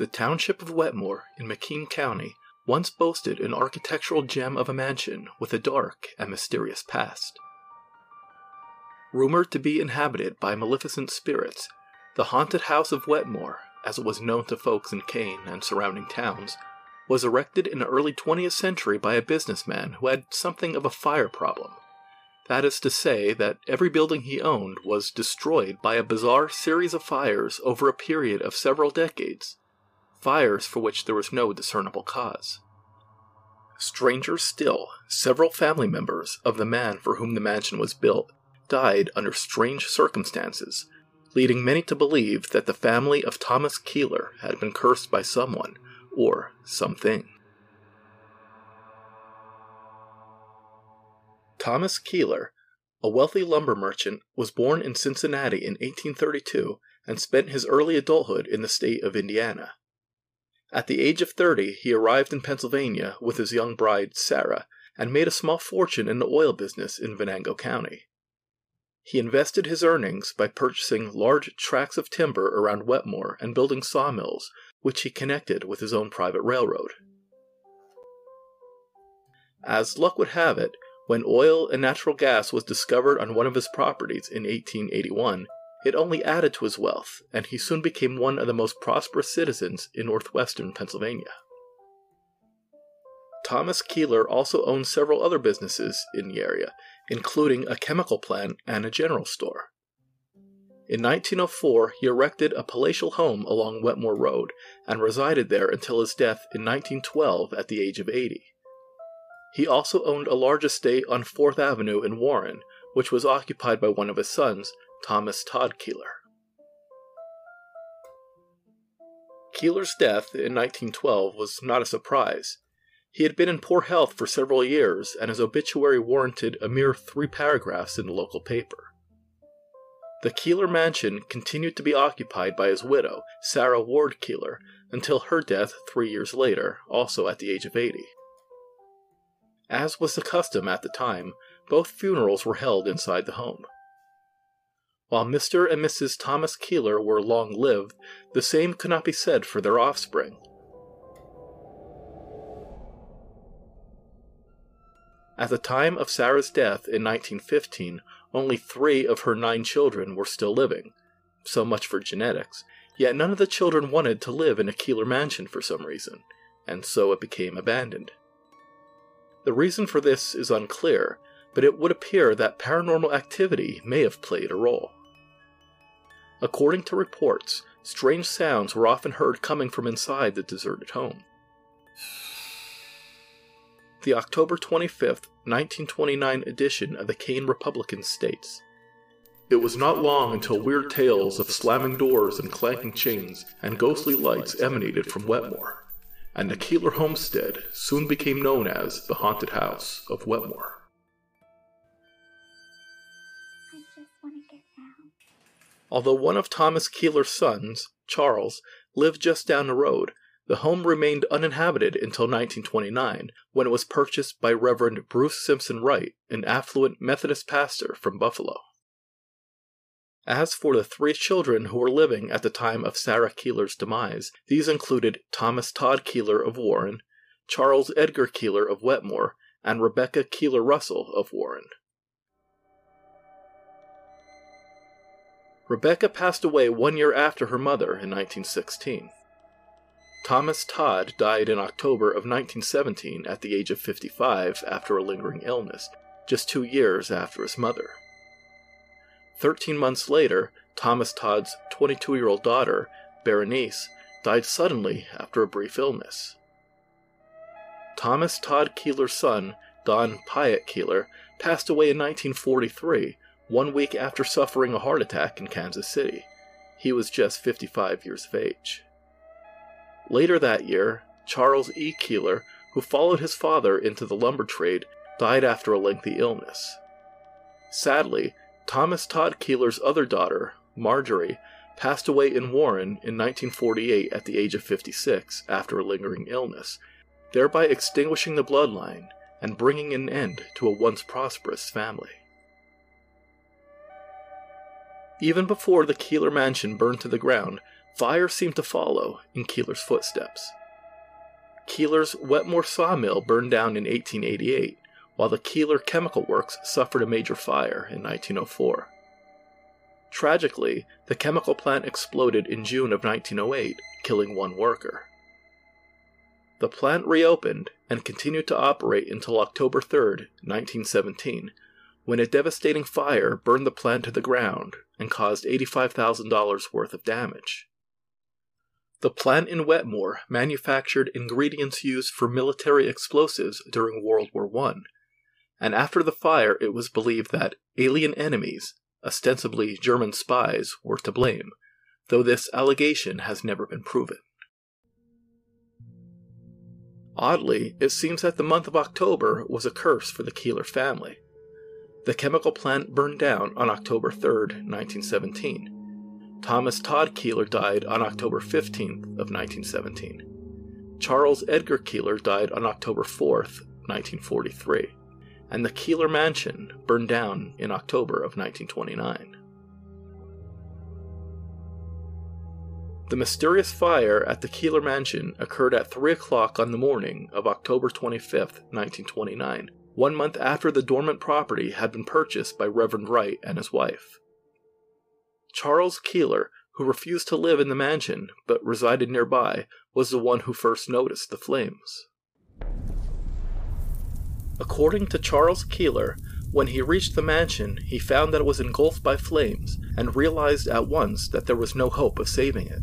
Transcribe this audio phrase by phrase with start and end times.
[0.00, 5.28] The township of Wetmore in McKean County once boasted an architectural gem of a mansion
[5.38, 7.38] with a dark and mysterious past.
[9.12, 11.68] Rumored to be inhabited by maleficent spirits,
[12.16, 16.06] the haunted house of Wetmore, as it was known to folks in Kane and surrounding
[16.06, 16.56] towns,
[17.06, 20.90] was erected in the early 20th century by a businessman who had something of a
[20.90, 21.72] fire problem.
[22.48, 26.94] That is to say, that every building he owned was destroyed by a bizarre series
[26.94, 29.58] of fires over a period of several decades,
[30.20, 32.60] fires for which there was no discernible cause.
[33.78, 38.30] Stranger still, several family members of the man for whom the mansion was built
[38.68, 40.86] died under strange circumstances,
[41.34, 45.76] leading many to believe that the family of Thomas Keelor had been cursed by someone
[46.16, 47.28] or something.
[51.58, 52.48] Thomas Keelor,
[53.02, 58.46] a wealthy lumber merchant, was born in Cincinnati in 1832 and spent his early adulthood
[58.46, 59.72] in the state of Indiana.
[60.72, 64.66] At the age of 30, he arrived in Pennsylvania with his young bride, Sarah,
[64.96, 68.04] and made a small fortune in the oil business in Venango County.
[69.02, 74.50] He invested his earnings by purchasing large tracts of timber around Wetmore and building sawmills,
[74.80, 76.92] which he connected with his own private railroad.
[79.64, 80.76] As luck would have it,
[81.06, 85.48] when oil and natural gas was discovered on one of his properties in 1881,
[85.84, 89.32] it only added to his wealth, and he soon became one of the most prosperous
[89.32, 91.32] citizens in northwestern Pennsylvania.
[93.44, 96.72] Thomas Keelor also owned several other businesses in the area,
[97.08, 99.70] including a chemical plant and a general store.
[100.88, 104.52] In 1904, he erected a palatial home along Wetmore Road
[104.88, 108.42] and resided there until his death in 1912 at the age of 80.
[109.54, 112.60] He also owned a large estate on 4th Avenue in Warren,
[112.94, 114.72] which was occupied by one of his sons,
[115.06, 116.20] Thomas Todd Keelor.
[119.54, 122.58] Keelor's death in 1912 was not a surprise.
[123.10, 126.94] He had been in poor health for several years, and his obituary warranted a mere
[126.94, 128.94] three paragraphs in the local paper.
[130.22, 134.58] The Keelor mansion continued to be occupied by his widow, Sarah Ward Keelor,
[134.92, 138.04] until her death three years later, also at the age of 80.
[139.68, 141.32] As was the custom at the time,
[141.68, 143.64] both funerals were held inside the home.
[145.10, 145.70] While Mr.
[145.70, 146.16] and Mrs.
[146.16, 147.96] Thomas Keelor were long lived,
[148.32, 150.36] the same could not be said for their offspring.
[155.36, 160.24] At the time of Sarah's death in 1915, only three of her nine children were
[160.24, 160.92] still living.
[161.44, 162.62] So much for genetics.
[162.96, 166.22] Yet none of the children wanted to live in a Keelor mansion for some reason,
[166.68, 168.12] and so it became abandoned.
[169.44, 171.18] The reason for this is unclear,
[171.52, 174.92] but it would appear that paranormal activity may have played a role.
[176.42, 181.24] According to reports, strange sounds were often heard coming from inside the deserted home.
[184.02, 185.08] The October 25,
[185.44, 188.62] 1929 edition of the Kane Republican states
[189.50, 194.14] It was not long until weird tales of slamming doors and clanking chains and ghostly
[194.14, 195.84] lights emanated from Wetmore,
[196.34, 200.79] and the Keelor homestead soon became known as the Haunted House of Wetmore.
[205.90, 208.62] Although one of Thomas Keelor's sons, Charles,
[208.94, 210.12] lived just down the road,
[210.46, 216.14] the home remained uninhabited until 1929, when it was purchased by Reverend Bruce Simpson Wright,
[216.28, 218.56] an affluent Methodist pastor from Buffalo.
[220.26, 224.30] As for the three children who were living at the time of Sarah Keelor's demise,
[224.48, 227.00] these included Thomas Todd Keelor of Warren,
[227.48, 229.34] Charles Edgar Keelor of Wetmore,
[229.64, 231.64] and Rebecca Keelor Russell of Warren.
[235.70, 239.10] Rebecca passed away one year after her mother in 1916.
[240.26, 245.42] Thomas Todd died in October of 1917 at the age of 55 after a lingering
[245.44, 245.88] illness,
[246.26, 247.90] just two years after his mother.
[249.38, 252.88] Thirteen months later, Thomas Todd's 22 year old daughter,
[253.24, 253.88] Berenice,
[254.24, 256.34] died suddenly after a brief illness.
[257.96, 261.06] Thomas Todd Keelor's son, Don Pyatt Keelor,
[261.38, 263.16] passed away in 1943
[263.50, 266.24] one week after suffering a heart attack in Kansas City.
[266.78, 268.84] He was just 55 years of age.
[270.08, 271.92] Later that year, Charles E.
[272.00, 272.42] Keelor,
[272.74, 274.86] who followed his father into the lumber trade,
[275.18, 276.76] died after a lengthy illness.
[277.72, 278.34] Sadly,
[278.66, 281.38] Thomas Todd Keelor's other daughter, Marjorie,
[281.76, 286.78] passed away in Warren in 1948 at the age of 56 after a lingering illness,
[287.32, 289.08] thereby extinguishing the bloodline
[289.42, 292.19] and bringing an end to a once prosperous family.
[295.20, 297.60] Even before the Keelor mansion burned to the ground,
[297.94, 300.50] fire seemed to follow in Keelor's footsteps.
[301.66, 304.78] Keelor's Wetmore sawmill burned down in 1888,
[305.16, 308.88] while the Keelor Chemical Works suffered a major fire in 1904.
[310.10, 315.04] Tragically, the chemical plant exploded in June of 1908, killing one worker.
[316.58, 320.00] The plant reopened and continued to operate until October 3,
[320.42, 321.52] 1917,
[322.10, 327.04] when a devastating fire burned the plant to the ground and caused $85,000 worth of
[327.04, 327.68] damage.
[329.00, 334.74] The plant in Wetmore manufactured ingredients used for military explosives during World War I,
[335.60, 338.74] and after the fire it was believed that alien enemies,
[339.06, 341.50] ostensibly German spies, were to blame,
[342.08, 344.18] though this allegation has never been proven.
[347.16, 351.18] Oddly, it seems that the month of October was a curse for the Keelor family.
[352.06, 356.38] The chemical plant burned down on October 3, 1917.
[356.40, 360.96] Thomas Todd Keelor died on October 15th of 1917.
[360.98, 364.88] Charles Edgar Keelor died on October 4th, 1943.
[365.50, 369.36] And the Keelor Mansion burned down in October of 1929.
[373.10, 377.46] The mysterious fire at the Keelor Mansion occurred at 3 o'clock on the morning of
[377.46, 378.38] October 25,
[378.70, 383.72] 1929, one month after the dormant property had been purchased by Reverend Wright and his
[383.72, 384.18] wife.
[385.52, 390.40] Charles Keelor, who refused to live in the mansion but resided nearby, was the one
[390.40, 392.06] who first noticed the flames.
[394.60, 396.16] According to Charles Keelor,
[396.52, 400.68] when he reached the mansion, he found that it was engulfed by flames and realized
[400.68, 402.82] at once that there was no hope of saving it.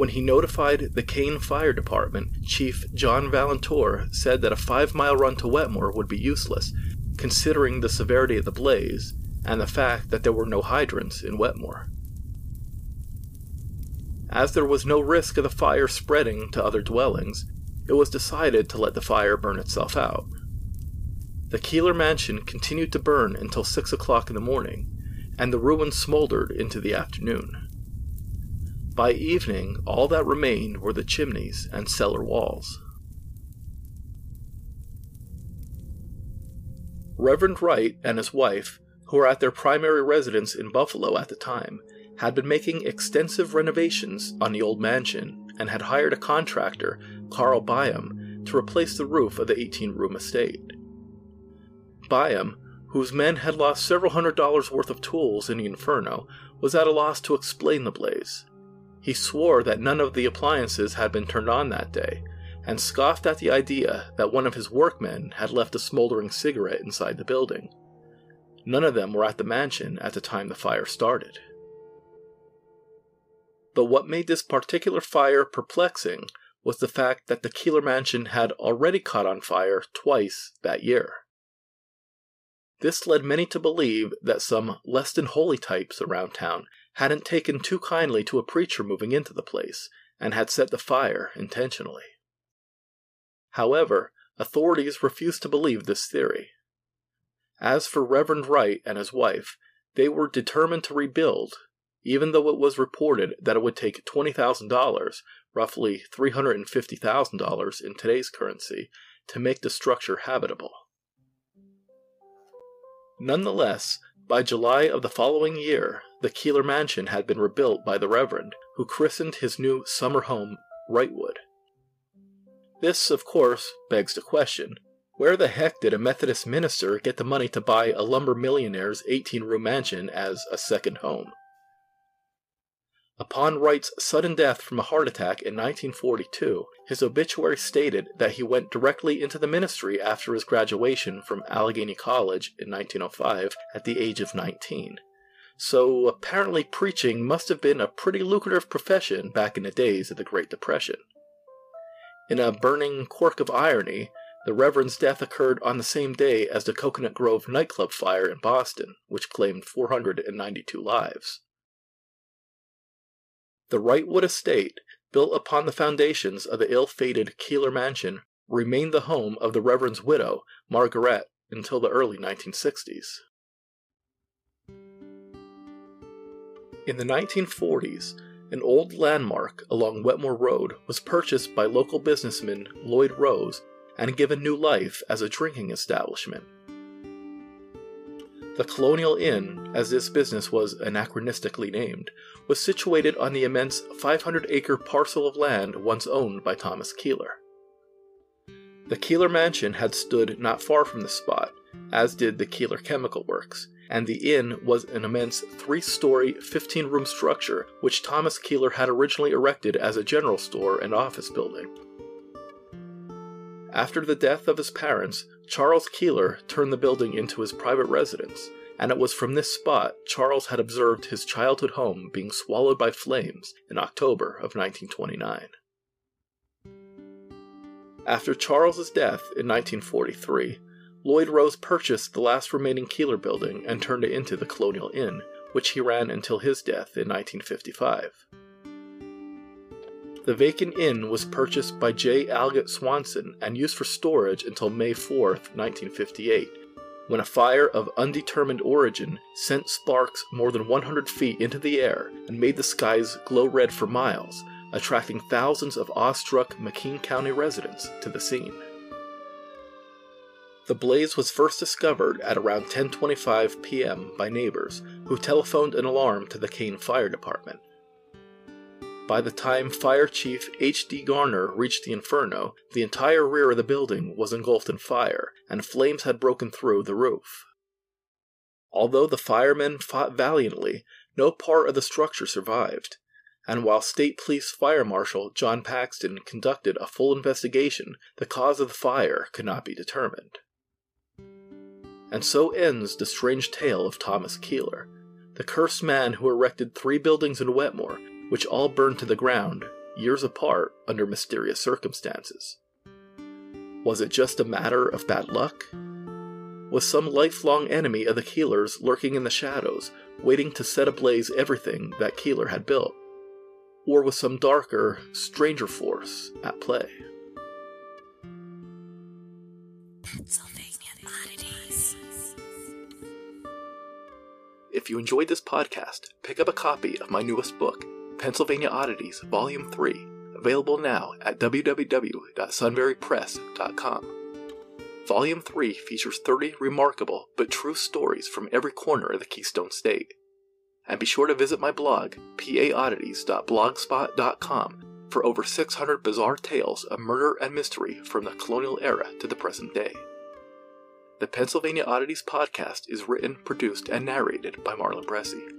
[0.00, 5.14] When he notified the Kane Fire Department, Chief John Valentour said that a five mile
[5.14, 6.72] run to Wetmore would be useless,
[7.18, 9.12] considering the severity of the blaze
[9.44, 11.90] and the fact that there were no hydrants in Wetmore.
[14.30, 17.44] As there was no risk of the fire spreading to other dwellings,
[17.86, 20.24] it was decided to let the fire burn itself out.
[21.48, 24.90] The Keelor mansion continued to burn until 6 o'clock in the morning,
[25.38, 27.66] and the ruins smoldered into the afternoon.
[29.00, 32.82] By evening, all that remained were the chimneys and cellar walls.
[37.16, 41.34] Reverend Wright and his wife, who were at their primary residence in Buffalo at the
[41.34, 41.80] time,
[42.18, 47.00] had been making extensive renovations on the old mansion and had hired a contractor,
[47.30, 50.72] Carl Byam, to replace the roof of the 18 room estate.
[52.10, 56.28] Byam, whose men had lost several hundred dollars worth of tools in the inferno,
[56.60, 58.44] was at a loss to explain the blaze.
[59.00, 62.22] He swore that none of the appliances had been turned on that day,
[62.66, 66.82] and scoffed at the idea that one of his workmen had left a smoldering cigarette
[66.82, 67.70] inside the building.
[68.66, 71.38] None of them were at the mansion at the time the fire started.
[73.74, 76.26] But what made this particular fire perplexing
[76.62, 81.14] was the fact that the Keelor mansion had already caught on fire twice that year.
[82.80, 87.60] This led many to believe that some less than holy types around town hadn't taken
[87.60, 92.02] too kindly to a preacher moving into the place and had set the fire intentionally.
[93.50, 96.50] However, authorities refused to believe this theory.
[97.60, 99.56] As for Reverend Wright and his wife,
[99.94, 101.54] they were determined to rebuild,
[102.02, 105.14] even though it was reported that it would take $20,000,
[105.54, 108.90] roughly $350,000 in today's currency,
[109.26, 110.70] to make the structure habitable.
[113.18, 118.08] Nonetheless, by July of the following year, the Keelor mansion had been rebuilt by the
[118.08, 120.58] Reverend, who christened his new summer home
[120.90, 121.36] Wrightwood.
[122.80, 124.76] This, of course, begs the question
[125.16, 129.02] where the heck did a Methodist minister get the money to buy a lumber millionaire's
[129.06, 131.32] 18 room mansion as a second home?
[133.18, 138.42] Upon Wright's sudden death from a heart attack in 1942, his obituary stated that he
[138.42, 143.98] went directly into the ministry after his graduation from Allegheny College in 1905 at the
[143.98, 145.00] age of 19.
[145.62, 150.16] So apparently, preaching must have been a pretty lucrative profession back in the days of
[150.16, 150.96] the Great Depression.
[152.30, 154.10] In a burning quirk of irony,
[154.46, 158.38] the Reverend's death occurred on the same day as the Cocoanut Grove nightclub fire in
[158.38, 161.42] Boston, which claimed 492 lives.
[163.68, 164.80] The Wrightwood estate,
[165.12, 169.60] built upon the foundations of the ill fated Keelor Mansion, remained the home of the
[169.60, 170.40] Reverend's widow,
[170.70, 173.18] Margaret, until the early 1960s.
[176.90, 178.20] In the 1940s,
[178.50, 183.62] an old landmark along Wetmore Road was purchased by local businessman Lloyd Rose
[183.96, 186.42] and given new life as a drinking establishment.
[188.56, 192.10] The Colonial Inn, as this business was anachronistically named,
[192.48, 197.38] was situated on the immense 500 acre parcel of land once owned by Thomas Keelor.
[198.88, 201.52] The Keelor Mansion had stood not far from the spot,
[201.92, 206.86] as did the Keelor Chemical Works, and the inn was an immense three story, 15
[206.86, 211.68] room structure which Thomas Keelor had originally erected as a general store and office building.
[213.72, 218.48] After the death of his parents, Charles Keelor turned the building into his private residence,
[218.78, 222.90] and it was from this spot Charles had observed his childhood home being swallowed by
[222.90, 225.48] flames in October of 1929.
[228.06, 230.58] After Charles's death in 1943,
[231.02, 235.22] Lloyd Rose purchased the last remaining Keelor building and turned it into the Colonial Inn,
[235.52, 238.26] which he ran until his death in 1955.
[240.26, 242.26] The vacant inn was purchased by J.
[242.26, 246.48] Algett Swanson and used for storage until May 4, 1958,
[247.08, 252.12] when a fire of undetermined origin sent sparks more than 100 feet into the air
[252.28, 257.88] and made the skies glow red for miles, attracting thousands of awestruck McKean County residents
[258.02, 258.52] to the scene.
[260.70, 264.12] The blaze was first discovered at around 10:25 p.m.
[264.16, 267.58] by neighbors who telephoned an alarm to the Kane Fire Department.
[269.08, 271.02] By the time Fire Chief H.D.
[271.02, 275.66] Garner reached the inferno, the entire rear of the building was engulfed in fire, and
[275.66, 277.46] flames had broken through the roof.
[278.70, 280.84] Although the firemen fought valiantly,
[281.16, 282.98] no part of the structure survived,
[283.44, 288.68] and while State Police Fire Marshal John Paxton conducted a full investigation, the cause of
[288.68, 290.38] the fire could not be determined.
[292.12, 294.86] And so ends the strange tale of Thomas Keelor,
[295.34, 297.98] the cursed man who erected three buildings in Wetmore,
[298.30, 299.64] which all burned to the ground,
[299.96, 302.58] years apart, under mysterious circumstances.
[303.84, 305.64] Was it just a matter of bad luck?
[306.70, 309.90] Was some lifelong enemy of the Keelors lurking in the shadows,
[310.22, 312.94] waiting to set ablaze everything that Keelor had built?
[313.86, 316.88] Or was some darker, stranger force at play?
[324.90, 327.84] If you enjoyed this podcast, pick up a copy of my newest book,
[328.18, 330.04] Pennsylvania Oddities, Volume 3,
[330.34, 334.06] available now at www.sunburypress.com.
[335.06, 340.12] Volume 3 features 30 remarkable but true stories from every corner of the Keystone State.
[340.88, 347.38] And be sure to visit my blog, paoddities.blogspot.com, for over 600 bizarre tales of murder
[347.40, 349.92] and mystery from the colonial era to the present day.
[351.20, 355.50] The Pennsylvania Oddities podcast is written, produced, and narrated by Marlon Bressi.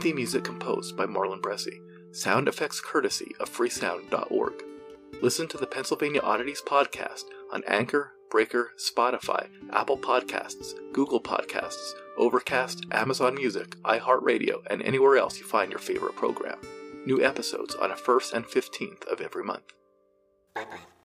[0.00, 1.80] Theme music composed by Marlon Bressi.
[2.12, 4.64] Sound effects courtesy of freesound.org.
[5.20, 12.86] Listen to the Pennsylvania Oddities podcast on Anchor, Breaker, Spotify, Apple Podcasts, Google Podcasts, Overcast,
[12.90, 16.56] Amazon Music, iHeartRadio, and anywhere else you find your favorite program.
[17.04, 19.74] New episodes on a 1st and 15th of every month.
[20.54, 20.78] Bye bye.